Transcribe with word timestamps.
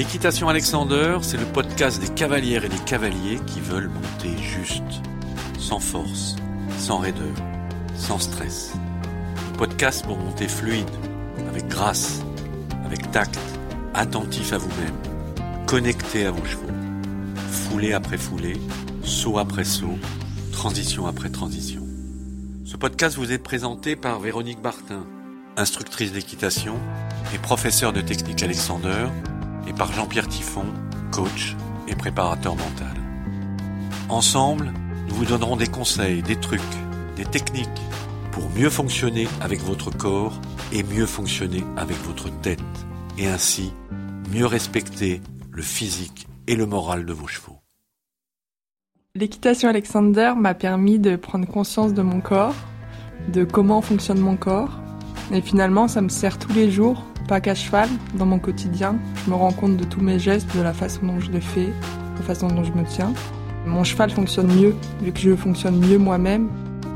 L'équitation 0.00 0.48
Alexander, 0.48 1.18
c'est 1.20 1.36
le 1.36 1.44
podcast 1.44 2.00
des 2.00 2.08
cavalières 2.08 2.64
et 2.64 2.70
des 2.70 2.84
cavaliers 2.86 3.38
qui 3.46 3.60
veulent 3.60 3.90
monter 3.90 4.34
juste, 4.42 5.02
sans 5.58 5.78
force, 5.78 6.36
sans 6.78 6.96
raideur, 6.96 7.34
sans 7.96 8.18
stress. 8.18 8.72
podcast 9.58 10.06
pour 10.06 10.16
monter 10.16 10.48
fluide, 10.48 10.88
avec 11.50 11.68
grâce, 11.68 12.22
avec 12.86 13.10
tact, 13.10 13.38
attentif 13.92 14.54
à 14.54 14.56
vous-même, 14.56 14.96
connecté 15.66 16.24
à 16.24 16.30
vos 16.30 16.46
chevaux, 16.46 16.72
foulée 17.50 17.92
après 17.92 18.16
foulée, 18.16 18.56
saut 19.04 19.38
après 19.38 19.64
saut, 19.64 19.98
transition 20.50 21.06
après 21.08 21.28
transition. 21.28 21.86
Ce 22.64 22.78
podcast 22.78 23.18
vous 23.18 23.32
est 23.32 23.38
présenté 23.38 23.96
par 23.96 24.18
Véronique 24.18 24.62
Bartin, 24.62 25.04
instructrice 25.58 26.12
d'équitation 26.12 26.78
et 27.34 27.38
professeure 27.38 27.92
de 27.92 28.00
technique 28.00 28.42
Alexander, 28.42 29.08
et 29.66 29.72
par 29.72 29.92
Jean-Pierre 29.92 30.28
Tiffon, 30.28 30.66
coach 31.10 31.56
et 31.88 31.94
préparateur 31.94 32.56
mental. 32.56 32.96
Ensemble, 34.08 34.72
nous 35.08 35.14
vous 35.14 35.24
donnerons 35.24 35.56
des 35.56 35.66
conseils, 35.66 36.22
des 36.22 36.36
trucs, 36.36 36.60
des 37.16 37.24
techniques 37.24 37.68
pour 38.32 38.48
mieux 38.50 38.70
fonctionner 38.70 39.28
avec 39.40 39.60
votre 39.60 39.90
corps 39.90 40.40
et 40.72 40.82
mieux 40.82 41.06
fonctionner 41.06 41.64
avec 41.76 41.96
votre 42.04 42.30
tête, 42.40 42.60
et 43.18 43.26
ainsi 43.26 43.72
mieux 44.32 44.46
respecter 44.46 45.20
le 45.50 45.62
physique 45.62 46.26
et 46.46 46.54
le 46.54 46.66
moral 46.66 47.04
de 47.04 47.12
vos 47.12 47.26
chevaux. 47.26 47.58
L'équitation 49.16 49.68
Alexander 49.68 50.34
m'a 50.36 50.54
permis 50.54 51.00
de 51.00 51.16
prendre 51.16 51.46
conscience 51.46 51.92
de 51.92 52.02
mon 52.02 52.20
corps, 52.20 52.54
de 53.32 53.44
comment 53.44 53.82
fonctionne 53.82 54.20
mon 54.20 54.36
corps, 54.36 54.78
et 55.32 55.40
finalement 55.40 55.88
ça 55.88 56.00
me 56.00 56.08
sert 56.08 56.38
tous 56.38 56.52
les 56.52 56.70
jours, 56.70 57.04
pas 57.30 57.40
qu'à 57.40 57.54
cheval, 57.54 57.88
dans 58.14 58.26
mon 58.26 58.40
quotidien. 58.40 58.96
Je 59.24 59.30
me 59.30 59.36
rends 59.36 59.52
compte 59.52 59.76
de 59.76 59.84
tous 59.84 60.00
mes 60.00 60.18
gestes, 60.18 60.48
de 60.56 60.62
la 60.62 60.72
façon 60.72 61.06
dont 61.06 61.20
je 61.20 61.30
les 61.30 61.40
fais, 61.40 61.66
de 61.66 62.18
la 62.18 62.24
façon 62.24 62.48
dont 62.48 62.64
je 62.64 62.72
me 62.72 62.84
tiens. 62.84 63.12
Mon 63.66 63.84
cheval 63.84 64.10
fonctionne 64.10 64.48
mieux, 64.48 64.74
vu 65.00 65.12
que 65.12 65.20
je 65.20 65.36
fonctionne 65.36 65.78
mieux 65.78 65.96
moi-même. 65.96 66.48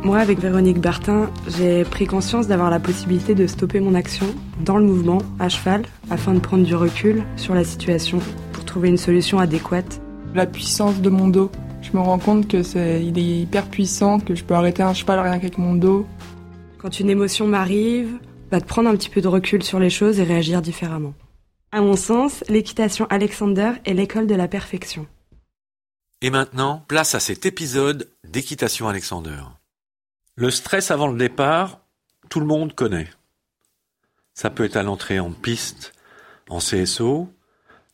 Moi, 0.02 0.18
avec 0.18 0.40
Véronique 0.40 0.80
Bertin, 0.80 1.30
j'ai 1.56 1.84
pris 1.84 2.06
conscience 2.08 2.48
d'avoir 2.48 2.68
la 2.68 2.80
possibilité 2.80 3.36
de 3.36 3.46
stopper 3.46 3.78
mon 3.78 3.94
action 3.94 4.26
dans 4.64 4.76
le 4.76 4.84
mouvement, 4.84 5.18
à 5.38 5.48
cheval, 5.48 5.82
afin 6.10 6.34
de 6.34 6.40
prendre 6.40 6.64
du 6.64 6.74
recul 6.74 7.22
sur 7.36 7.54
la 7.54 7.62
situation 7.62 8.18
pour 8.52 8.64
trouver 8.64 8.88
une 8.88 8.96
solution 8.96 9.38
adéquate. 9.38 10.00
La 10.34 10.46
puissance 10.46 11.00
de 11.00 11.10
mon 11.10 11.28
dos, 11.28 11.52
je 11.80 11.96
me 11.96 12.02
rends 12.02 12.18
compte 12.18 12.48
que 12.48 12.64
c'est, 12.64 13.06
il 13.06 13.16
est 13.20 13.42
hyper 13.42 13.66
puissant, 13.66 14.18
que 14.18 14.34
je 14.34 14.42
peux 14.42 14.54
arrêter 14.54 14.82
un 14.82 14.94
cheval 14.94 15.20
rien 15.20 15.38
qu'avec 15.38 15.58
mon 15.58 15.76
dos. 15.76 16.04
Quand 16.78 16.98
une 16.98 17.08
émotion 17.08 17.46
m'arrive, 17.46 18.18
te 18.60 18.66
prendre 18.66 18.88
un 18.88 18.96
petit 18.96 19.08
peu 19.08 19.20
de 19.20 19.28
recul 19.28 19.62
sur 19.62 19.78
les 19.78 19.90
choses 19.90 20.20
et 20.20 20.24
réagir 20.24 20.62
différemment. 20.62 21.14
À 21.72 21.80
mon 21.80 21.96
sens, 21.96 22.44
l'équitation 22.48 23.06
Alexander 23.10 23.72
est 23.84 23.94
l'école 23.94 24.26
de 24.26 24.34
la 24.34 24.48
perfection. 24.48 25.06
Et 26.20 26.30
maintenant, 26.30 26.84
place 26.88 27.14
à 27.14 27.20
cet 27.20 27.46
épisode 27.46 28.08
d'équitation 28.22 28.88
Alexander. 28.88 29.42
Le 30.36 30.50
stress 30.50 30.90
avant 30.90 31.08
le 31.08 31.18
départ, 31.18 31.80
tout 32.28 32.40
le 32.40 32.46
monde 32.46 32.74
connaît. 32.74 33.10
Ça 34.34 34.50
peut 34.50 34.64
être 34.64 34.76
à 34.76 34.82
l'entrée 34.82 35.20
en 35.20 35.32
piste, 35.32 35.92
en 36.48 36.58
CSO, 36.58 37.28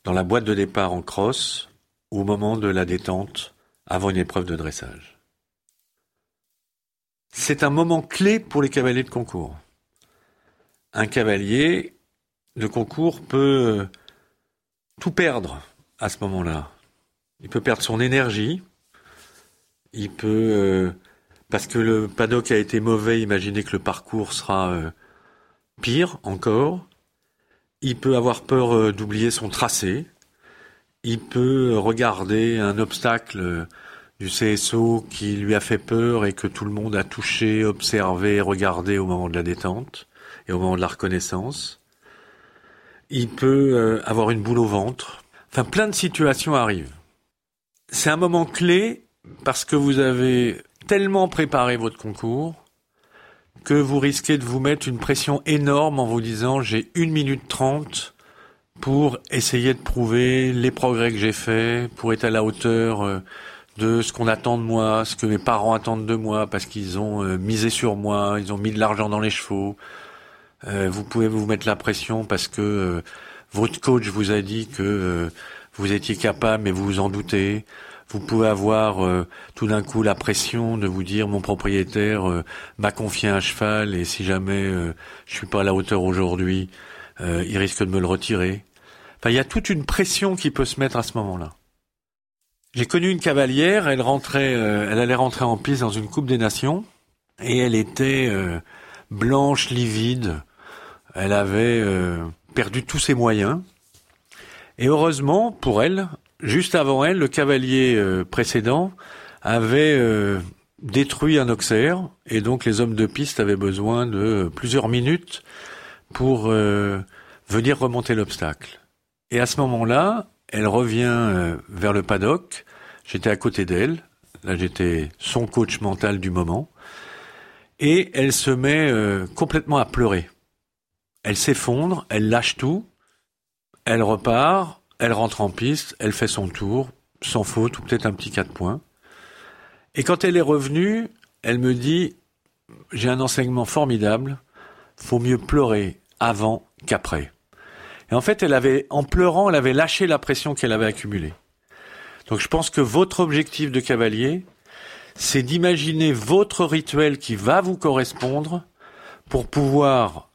dans 0.04 0.12
la 0.12 0.24
boîte 0.24 0.44
de 0.44 0.54
départ 0.54 0.92
en 0.92 1.02
cross, 1.02 1.68
ou 2.10 2.20
au 2.20 2.24
moment 2.24 2.56
de 2.56 2.68
la 2.68 2.84
détente 2.84 3.54
avant 3.86 4.10
une 4.10 4.16
épreuve 4.16 4.44
de 4.44 4.56
dressage. 4.56 5.18
C'est 7.32 7.62
un 7.62 7.70
moment 7.70 8.02
clé 8.02 8.40
pour 8.40 8.62
les 8.62 8.68
cavaliers 8.68 9.04
de 9.04 9.10
concours. 9.10 9.56
Un 10.92 11.06
cavalier 11.06 11.94
de 12.56 12.66
concours 12.66 13.20
peut 13.20 13.86
tout 15.00 15.12
perdre 15.12 15.62
à 16.00 16.08
ce 16.08 16.18
moment-là. 16.22 16.70
Il 17.40 17.48
peut 17.48 17.60
perdre 17.60 17.82
son 17.82 18.00
énergie, 18.00 18.62
il 19.92 20.10
peut, 20.10 20.26
euh, 20.28 20.90
parce 21.48 21.68
que 21.68 21.78
le 21.78 22.08
paddock 22.08 22.50
a 22.50 22.56
été 22.56 22.80
mauvais, 22.80 23.20
imaginer 23.20 23.62
que 23.62 23.72
le 23.72 23.78
parcours 23.78 24.32
sera 24.32 24.72
euh, 24.72 24.90
pire 25.80 26.18
encore. 26.24 26.86
Il 27.82 27.96
peut 27.96 28.16
avoir 28.16 28.42
peur 28.42 28.74
euh, 28.74 28.92
d'oublier 28.92 29.30
son 29.30 29.48
tracé, 29.48 30.06
il 31.04 31.20
peut 31.20 31.78
regarder 31.78 32.58
un 32.58 32.78
obstacle 32.78 33.66
du 34.18 34.26
CSO 34.26 35.06
qui 35.08 35.36
lui 35.36 35.54
a 35.54 35.60
fait 35.60 35.78
peur 35.78 36.26
et 36.26 36.34
que 36.34 36.46
tout 36.46 36.66
le 36.66 36.72
monde 36.72 36.94
a 36.94 37.04
touché, 37.04 37.64
observé, 37.64 38.40
regardé 38.40 38.98
au 38.98 39.06
moment 39.06 39.28
de 39.28 39.34
la 39.34 39.42
détente 39.42 40.09
et 40.50 40.52
au 40.52 40.58
moment 40.58 40.76
de 40.76 40.80
la 40.80 40.88
reconnaissance. 40.88 41.80
Il 43.08 43.28
peut 43.28 43.72
euh, 43.74 44.02
avoir 44.04 44.30
une 44.30 44.42
boule 44.42 44.58
au 44.58 44.66
ventre. 44.66 45.22
Enfin, 45.52 45.64
plein 45.64 45.86
de 45.86 45.94
situations 45.94 46.54
arrivent. 46.54 46.94
C'est 47.88 48.10
un 48.10 48.16
moment 48.16 48.44
clé 48.44 49.04
parce 49.44 49.64
que 49.64 49.76
vous 49.76 50.00
avez 50.00 50.60
tellement 50.86 51.28
préparé 51.28 51.76
votre 51.76 51.98
concours 51.98 52.64
que 53.64 53.74
vous 53.74 53.98
risquez 53.98 54.38
de 54.38 54.44
vous 54.44 54.58
mettre 54.58 54.88
une 54.88 54.98
pression 54.98 55.42
énorme 55.46 56.00
en 56.00 56.06
vous 56.06 56.20
disant 56.20 56.62
j'ai 56.62 56.90
une 56.94 57.12
minute 57.12 57.46
trente 57.46 58.14
pour 58.80 59.18
essayer 59.30 59.74
de 59.74 59.78
prouver 59.78 60.52
les 60.52 60.70
progrès 60.70 61.10
que 61.10 61.18
j'ai 61.18 61.32
faits, 61.32 61.92
pour 61.94 62.12
être 62.12 62.24
à 62.24 62.30
la 62.30 62.42
hauteur 62.42 63.02
euh, 63.02 63.20
de 63.76 64.02
ce 64.02 64.12
qu'on 64.12 64.26
attend 64.26 64.56
de 64.56 64.62
moi, 64.62 65.04
ce 65.04 65.14
que 65.14 65.26
mes 65.26 65.38
parents 65.38 65.74
attendent 65.74 66.06
de 66.06 66.14
moi, 66.14 66.46
parce 66.46 66.64
qu'ils 66.64 66.98
ont 66.98 67.22
euh, 67.22 67.36
misé 67.36 67.70
sur 67.70 67.94
moi, 67.96 68.36
ils 68.38 68.52
ont 68.52 68.58
mis 68.58 68.70
de 68.70 68.78
l'argent 68.78 69.08
dans 69.08 69.20
les 69.20 69.30
chevaux. 69.30 69.76
Euh, 70.66 70.88
vous 70.90 71.04
pouvez 71.04 71.28
vous 71.28 71.46
mettre 71.46 71.66
la 71.66 71.76
pression 71.76 72.24
parce 72.24 72.48
que 72.48 73.02
votre 73.52 73.80
coach 73.80 74.08
vous 74.08 74.30
a 74.30 74.42
dit 74.42 74.68
que 74.68 75.30
vous 75.74 75.92
étiez 75.92 76.16
capable, 76.16 76.64
mais 76.64 76.70
vous 76.70 76.84
vous 76.84 77.00
en 77.00 77.08
doutez. 77.08 77.64
Vous 78.08 78.20
pouvez 78.20 78.48
avoir 78.48 79.24
tout 79.54 79.66
d'un 79.68 79.82
coup 79.82 80.02
la 80.02 80.14
pression 80.14 80.76
de 80.76 80.86
vous 80.86 81.02
dire 81.02 81.28
mon 81.28 81.40
propriétaire 81.40 82.42
m'a 82.78 82.90
confié 82.90 83.28
un 83.28 83.40
cheval 83.40 83.94
et 83.94 84.04
si 84.04 84.24
jamais 84.24 84.64
je 85.26 85.34
suis 85.34 85.46
pas 85.46 85.60
à 85.60 85.64
la 85.64 85.74
hauteur 85.74 86.02
aujourd'hui, 86.02 86.68
il 87.20 87.58
risque 87.58 87.84
de 87.84 87.90
me 87.90 88.00
le 88.00 88.06
retirer. 88.06 88.64
Enfin, 89.20 89.30
il 89.30 89.36
y 89.36 89.38
a 89.38 89.44
toute 89.44 89.68
une 89.68 89.84
pression 89.84 90.34
qui 90.34 90.50
peut 90.50 90.64
se 90.64 90.80
mettre 90.80 90.96
à 90.96 91.02
ce 91.02 91.18
moment-là. 91.18 91.50
J'ai 92.72 92.86
connu 92.86 93.10
une 93.10 93.20
cavalière, 93.20 93.88
elle 93.88 94.00
rentrait, 94.00 94.54
euh, 94.54 94.88
elle 94.90 94.98
allait 94.98 95.14
rentrer 95.14 95.44
en 95.44 95.56
piste 95.56 95.80
dans 95.80 95.90
une 95.90 96.08
Coupe 96.08 96.26
des 96.26 96.38
Nations, 96.38 96.84
et 97.42 97.58
elle 97.58 97.74
était 97.74 98.28
euh, 98.30 98.60
blanche, 99.10 99.70
livide. 99.70 100.36
Elle 101.14 101.32
avait 101.32 101.80
euh, 101.80 102.24
perdu 102.54 102.84
tous 102.84 102.98
ses 102.98 103.14
moyens. 103.14 103.60
Et 104.78 104.86
heureusement 104.86 105.52
pour 105.52 105.82
elle, 105.82 106.08
juste 106.40 106.74
avant 106.74 107.04
elle, 107.04 107.18
le 107.18 107.28
cavalier 107.28 108.02
précédent 108.30 108.92
avait 109.42 110.00
détruit 110.80 111.38
un 111.38 111.50
auxerre, 111.50 112.08
et 112.24 112.40
donc 112.40 112.64
les 112.64 112.80
hommes 112.80 112.94
de 112.94 113.04
piste 113.04 113.40
avaient 113.40 113.56
besoin 113.56 114.06
de 114.06 114.50
plusieurs 114.54 114.88
minutes 114.88 115.42
pour 116.14 116.48
venir 116.48 117.78
remonter 117.78 118.14
l'obstacle. 118.14 118.80
Et 119.30 119.40
à 119.40 119.44
ce 119.44 119.60
moment-là, 119.60 120.30
elle 120.48 120.66
revient 120.66 121.04
euh, 121.04 121.56
vers 121.68 121.92
le 121.92 122.02
paddock. 122.02 122.64
J'étais 123.04 123.30
à 123.30 123.36
côté 123.36 123.64
d'elle. 123.64 124.02
Là, 124.44 124.56
j'étais 124.56 125.10
son 125.18 125.46
coach 125.46 125.80
mental 125.80 126.18
du 126.18 126.30
moment. 126.30 126.70
Et 127.80 128.10
elle 128.14 128.32
se 128.32 128.50
met 128.50 128.90
euh, 128.90 129.26
complètement 129.34 129.78
à 129.78 129.84
pleurer. 129.84 130.29
Elle 131.22 131.36
s'effondre, 131.36 132.06
elle 132.08 132.28
lâche 132.28 132.56
tout, 132.56 132.86
elle 133.84 134.02
repart, 134.02 134.80
elle 134.98 135.12
rentre 135.12 135.40
en 135.40 135.50
piste, 135.50 135.96
elle 135.98 136.12
fait 136.12 136.28
son 136.28 136.48
tour, 136.48 136.90
sans 137.22 137.44
faute, 137.44 137.78
ou 137.78 137.82
peut-être 137.82 138.06
un 138.06 138.12
petit 138.12 138.30
4 138.30 138.50
points. 138.52 138.80
Et 139.94 140.02
quand 140.02 140.24
elle 140.24 140.36
est 140.36 140.42
revenue, 140.42 141.08
elle 141.42 141.58
me 141.58 141.74
dit, 141.74 142.16
j'ai 142.92 143.08
un 143.08 143.20
enseignement 143.20 143.64
formidable, 143.64 144.38
faut 144.96 145.18
mieux 145.18 145.38
pleurer 145.38 146.00
avant 146.20 146.66
qu'après. 146.86 147.32
Et 148.10 148.14
en 148.14 148.20
fait, 148.20 148.42
elle 148.42 148.54
avait, 148.54 148.86
en 148.90 149.02
pleurant, 149.02 149.48
elle 149.48 149.56
avait 149.56 149.72
lâché 149.72 150.06
la 150.06 150.18
pression 150.18 150.54
qu'elle 150.54 150.72
avait 150.72 150.86
accumulée. 150.86 151.34
Donc 152.28 152.40
je 152.40 152.48
pense 152.48 152.70
que 152.70 152.80
votre 152.80 153.20
objectif 153.20 153.72
de 153.72 153.80
cavalier, 153.80 154.44
c'est 155.14 155.42
d'imaginer 155.42 156.12
votre 156.12 156.64
rituel 156.64 157.18
qui 157.18 157.36
va 157.36 157.60
vous 157.60 157.76
correspondre 157.76 158.64
pour 159.28 159.46
pouvoir 159.46 160.29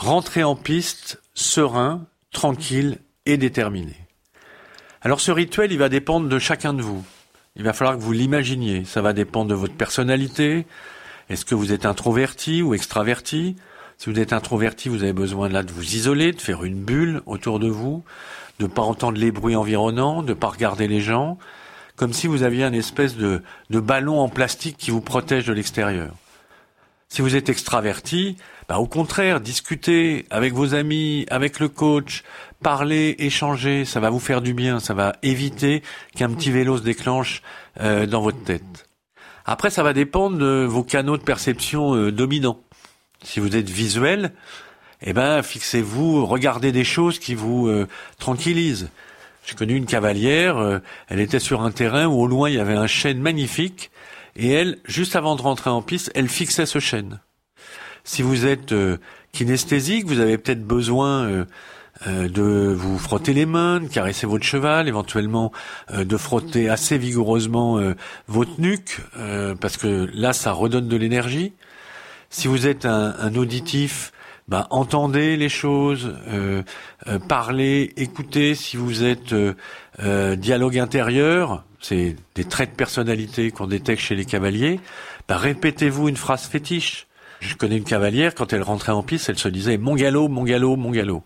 rentrer 0.00 0.42
en 0.42 0.56
piste 0.56 1.20
serein, 1.34 2.06
tranquille 2.32 3.00
et 3.26 3.36
déterminé. 3.36 3.94
Alors 5.02 5.20
ce 5.20 5.30
rituel, 5.30 5.72
il 5.72 5.78
va 5.78 5.90
dépendre 5.90 6.26
de 6.26 6.38
chacun 6.38 6.72
de 6.72 6.80
vous. 6.80 7.04
Il 7.54 7.64
va 7.64 7.74
falloir 7.74 7.98
que 7.98 8.02
vous 8.02 8.12
l'imaginiez. 8.12 8.86
Ça 8.86 9.02
va 9.02 9.12
dépendre 9.12 9.50
de 9.50 9.54
votre 9.54 9.74
personnalité. 9.74 10.66
Est-ce 11.28 11.44
que 11.44 11.54
vous 11.54 11.72
êtes 11.72 11.84
introverti 11.84 12.62
ou 12.62 12.72
extraverti? 12.72 13.56
Si 13.98 14.08
vous 14.08 14.18
êtes 14.18 14.32
introverti, 14.32 14.88
vous 14.88 15.02
avez 15.02 15.12
besoin 15.12 15.50
là 15.50 15.62
de 15.62 15.70
vous 15.70 15.94
isoler, 15.94 16.32
de 16.32 16.40
faire 16.40 16.64
une 16.64 16.82
bulle 16.82 17.20
autour 17.26 17.58
de 17.58 17.68
vous, 17.68 18.02
de 18.58 18.66
pas 18.66 18.80
entendre 18.80 19.18
les 19.18 19.30
bruits 19.30 19.54
environnants, 19.54 20.22
de 20.22 20.32
pas 20.32 20.48
regarder 20.48 20.88
les 20.88 21.02
gens, 21.02 21.36
comme 21.96 22.14
si 22.14 22.26
vous 22.26 22.42
aviez 22.42 22.64
un 22.64 22.72
espèce 22.72 23.16
de, 23.18 23.42
de 23.68 23.80
ballon 23.80 24.18
en 24.18 24.30
plastique 24.30 24.78
qui 24.78 24.90
vous 24.90 25.02
protège 25.02 25.44
de 25.44 25.52
l'extérieur. 25.52 26.14
Si 27.12 27.22
vous 27.22 27.34
êtes 27.34 27.48
extraverti, 27.48 28.36
bah 28.68 28.78
au 28.78 28.86
contraire, 28.86 29.40
discuter 29.40 30.26
avec 30.30 30.52
vos 30.54 30.74
amis, 30.74 31.26
avec 31.28 31.58
le 31.58 31.68
coach, 31.68 32.22
parler, 32.62 33.16
échanger, 33.18 33.84
ça 33.84 33.98
va 33.98 34.10
vous 34.10 34.20
faire 34.20 34.40
du 34.40 34.54
bien, 34.54 34.78
ça 34.78 34.94
va 34.94 35.16
éviter 35.24 35.82
qu'un 36.14 36.30
petit 36.30 36.52
vélo 36.52 36.78
se 36.78 36.84
déclenche 36.84 37.42
euh, 37.80 38.06
dans 38.06 38.20
votre 38.20 38.44
tête. 38.44 38.86
Après, 39.44 39.70
ça 39.70 39.82
va 39.82 39.92
dépendre 39.92 40.38
de 40.38 40.64
vos 40.68 40.84
canaux 40.84 41.16
de 41.16 41.24
perception 41.24 41.96
euh, 41.96 42.12
dominants. 42.12 42.60
Si 43.24 43.40
vous 43.40 43.56
êtes 43.56 43.68
visuel, 43.68 44.30
eh 45.02 45.12
ben, 45.12 45.42
fixez-vous, 45.42 46.24
regardez 46.26 46.70
des 46.70 46.84
choses 46.84 47.18
qui 47.18 47.34
vous 47.34 47.66
euh, 47.66 47.88
tranquillisent. 48.20 48.88
J'ai 49.44 49.56
connu 49.56 49.74
une 49.74 49.86
cavalière, 49.86 50.80
elle 51.08 51.18
était 51.18 51.40
sur 51.40 51.62
un 51.62 51.72
terrain 51.72 52.06
où 52.06 52.20
au 52.20 52.26
loin 52.28 52.50
il 52.50 52.56
y 52.56 52.60
avait 52.60 52.76
un 52.76 52.86
chêne 52.86 53.20
magnifique, 53.20 53.90
et 54.40 54.48
elle, 54.48 54.78
juste 54.86 55.16
avant 55.16 55.36
de 55.36 55.42
rentrer 55.42 55.68
en 55.68 55.82
piste, 55.82 56.10
elle 56.14 56.28
fixait 56.28 56.64
ce 56.64 56.78
chêne. 56.78 57.20
Si 58.04 58.22
vous 58.22 58.46
êtes 58.46 58.72
euh, 58.72 58.96
kinesthésique, 59.32 60.06
vous 60.06 60.18
avez 60.18 60.38
peut-être 60.38 60.64
besoin 60.64 61.24
euh, 61.24 61.44
euh, 62.06 62.26
de 62.26 62.72
vous 62.74 62.98
frotter 62.98 63.34
les 63.34 63.44
mains, 63.44 63.80
de 63.80 63.86
caresser 63.86 64.26
votre 64.26 64.44
cheval, 64.44 64.88
éventuellement 64.88 65.52
de 65.94 66.16
frotter 66.16 66.70
assez 66.70 66.96
vigoureusement 66.96 67.78
votre 68.28 68.58
nuque, 68.58 69.00
parce 69.60 69.76
que 69.76 70.08
là, 70.14 70.32
ça 70.32 70.52
redonne 70.52 70.88
de 70.88 70.96
l'énergie. 70.96 71.52
Si 72.30 72.48
vous 72.48 72.66
êtes 72.66 72.86
un, 72.86 73.34
auditif, 73.34 74.12
bah, 74.48 74.66
entendez 74.70 75.36
les 75.36 75.50
choses, 75.50 76.14
parlez, 77.28 77.92
écoutez. 77.96 78.54
Si 78.54 78.78
vous 78.78 79.02
êtes 79.02 79.34
dialogue 80.38 80.78
intérieur, 80.78 81.64
c'est 81.80 82.16
des 82.34 82.44
traits 82.44 82.72
de 82.72 82.76
personnalité 82.76 83.50
qu'on 83.50 83.66
détecte 83.66 84.02
chez 84.02 84.14
les 84.14 84.24
cavaliers, 84.24 84.80
bah, 85.28 85.36
répétez-vous 85.36 86.08
une 86.08 86.16
phrase 86.16 86.44
fétiche. 86.44 87.06
Je 87.40 87.54
connais 87.54 87.76
une 87.76 87.84
cavalière, 87.84 88.34
quand 88.34 88.52
elle 88.52 88.62
rentrait 88.62 88.92
en 88.92 89.02
piste, 89.02 89.28
elle 89.28 89.38
se 89.38 89.48
disait 89.48 89.78
mon 89.78 89.94
galop, 89.94 90.28
mon 90.28 90.44
galop, 90.44 90.76
mon 90.76 90.90
galop. 90.90 91.24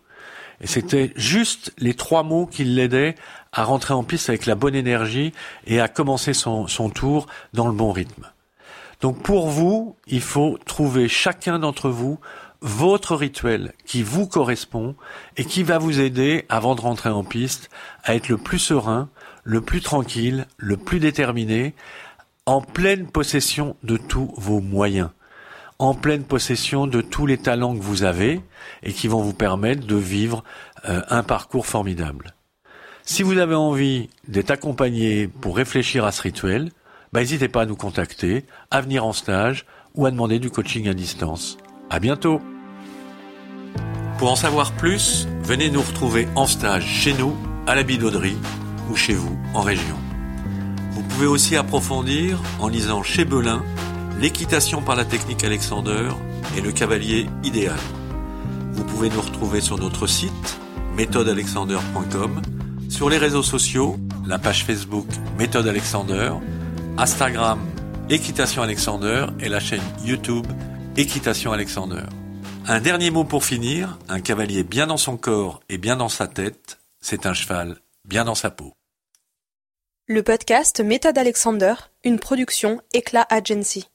Et 0.61 0.67
c'était 0.67 1.13
juste 1.17 1.73
les 1.79 1.95
trois 1.95 2.23
mots 2.23 2.47
qui 2.47 2.65
l'aidaient 2.65 3.17
à 3.53 3.65
rentrer 3.65 3.95
en 3.95 4.05
piste 4.05 4.29
avec 4.29 4.47
la 4.47 4.55
bonne 4.55 4.77
énergie 4.77 5.33
et 5.67 5.81
à 5.81 5.89
commencer 5.89 6.33
son, 6.33 6.69
son 6.69 6.91
tour 6.91 7.27
dans 7.53 7.67
le 7.67 7.73
bon 7.73 7.91
rythme. 7.93 8.31
Donc 9.01 9.23
pour 9.23 9.49
vous, 9.49 9.97
il 10.07 10.21
faut 10.21 10.59
trouver 10.65 11.09
chacun 11.09 11.59
d'entre 11.59 11.91
vous 11.91 12.19
votre 12.61 13.15
rituel 13.15 13.75
qui 13.85 14.03
vous 14.03 14.27
correspond 14.27 14.95
et 15.37 15.45
qui 15.45 15.63
va 15.63 15.79
vous 15.79 16.01
aider 16.01 16.47
avant 16.49 16.75
de 16.75 16.81
rentrer 16.81 17.11
en 17.11 17.23
piste 17.23 17.69
à 18.05 18.15
être 18.15 18.31
le 18.31 18.39
plus 18.39 18.59
serein, 18.59 19.11
le 19.45 19.61
plus 19.61 19.81
tranquille, 19.81 20.47
le 20.57 20.77
plus 20.77 20.99
déterminé, 20.99 21.75
en 22.47 22.61
pleine 22.61 23.07
possession 23.07 23.77
de 23.83 23.97
tous 23.97 24.35
vos 24.37 24.61
moyens 24.61 25.11
en 25.79 25.95
pleine 25.95 26.25
possession 26.25 26.87
de 26.87 27.01
tous 27.01 27.27
les 27.27 27.39
talents 27.39 27.75
que 27.75 27.83
vous 27.83 28.05
avez 28.05 28.41
et 28.83 28.93
qui 28.93 29.09
vont 29.09 29.23
vous 29.23 29.35
permettre 29.35 29.87
de 29.87 29.97
vivre 29.97 30.45
euh, 30.89 31.03
un 31.09 31.23
parcours 31.23 31.67
formidable. 31.67 32.35
Si 33.03 33.23
vous 33.23 33.39
avez 33.39 33.55
envie 33.55 34.09
d'être 34.29 34.51
accompagné 34.51 35.29
pour 35.29 35.57
réfléchir 35.57 36.05
à 36.05 36.13
ce 36.13 36.23
rituel, 36.23 36.71
bah, 37.13 37.21
n'hésitez 37.21 37.49
pas 37.49 37.63
à 37.63 37.67
nous 37.67 37.77
contacter, 37.77 38.45
à 38.71 38.81
venir 38.81 39.05
en 39.05 39.13
stage 39.13 39.67
ou 39.95 40.07
à 40.07 40.11
demander 40.11 40.39
du 40.39 40.51
coaching 40.51 40.89
à 40.89 40.95
distance. 40.95 41.59
À 41.91 42.01
bientôt! 42.01 42.41
Pour 44.19 44.31
en 44.31 44.37
savoir 44.37 44.73
plus, 44.73 45.29
venez 45.43 45.71
nous 45.71 45.83
retrouver 45.83 46.29
en 46.35 46.47
stage 46.47 46.87
chez 46.87 47.13
nous, 47.15 47.37
à 47.67 47.75
la 47.75 47.83
Bidauderie 47.83 48.37
ou 48.91 48.97
chez 48.97 49.15
vous 49.15 49.37
en 49.55 49.63
région. 49.63 49.97
Vous 50.93 51.03
pouvez 51.03 51.27
aussi 51.27 51.57
approfondir 51.57 52.41
en 52.61 52.69
lisant 52.69 53.03
chez 53.03 53.25
Belin 53.25 53.63
l'équitation 54.21 54.83
par 54.83 54.97
la 54.97 55.05
technique 55.05 55.45
Alexander 55.45 56.11
est 56.57 56.61
le 56.61 56.73
cavalier 56.73 57.27
idéal. 57.43 57.79
Vous 58.73 58.85
pouvez 58.85 59.11
nous 59.11 59.21
retrouver 59.21 59.61
sur 59.61 59.79
notre 59.79 60.07
site 60.07 60.59
méthodealexander.com, 60.97 62.43
sur 62.89 63.11
les 63.11 63.19
réseaux 63.19 63.43
sociaux, 63.43 63.97
la 64.27 64.39
page 64.39 64.65
Facebook 64.65 65.07
Méthode 65.39 65.67
Alexander, 65.67 66.33
Instagram 66.97 67.59
Équitation 68.11 68.63
Alexander 68.63 69.27
et 69.41 69.49
la 69.49 69.61
chaîne 69.61 69.83
YouTube 70.05 70.47
Équitation 70.97 71.53
Alexander. 71.53 72.03
Un 72.67 72.81
dernier 72.81 73.11
mot 73.11 73.25
pour 73.25 73.45
finir, 73.45 73.99
un 74.09 74.21
cavalier 74.21 74.63
bien 74.63 74.87
dans 74.87 74.97
son 74.97 75.17
corps 75.17 75.61
et 75.69 75.79
bien 75.79 75.97
dans 75.97 76.09
sa 76.09 76.27
tête, 76.27 76.79
c'est 77.01 77.27
un 77.27 77.35
cheval 77.35 77.84
bien 78.05 78.25
dans 78.25 78.35
sa 78.35 78.51
peau. 78.51 78.75
Le 80.07 80.23
podcast 80.23 80.81
Méthode 80.81 81.17
Alexander, 81.17 81.75
une 82.05 82.19
production 82.19 82.83
Éclat 82.93 83.27
Agency. 83.31 83.89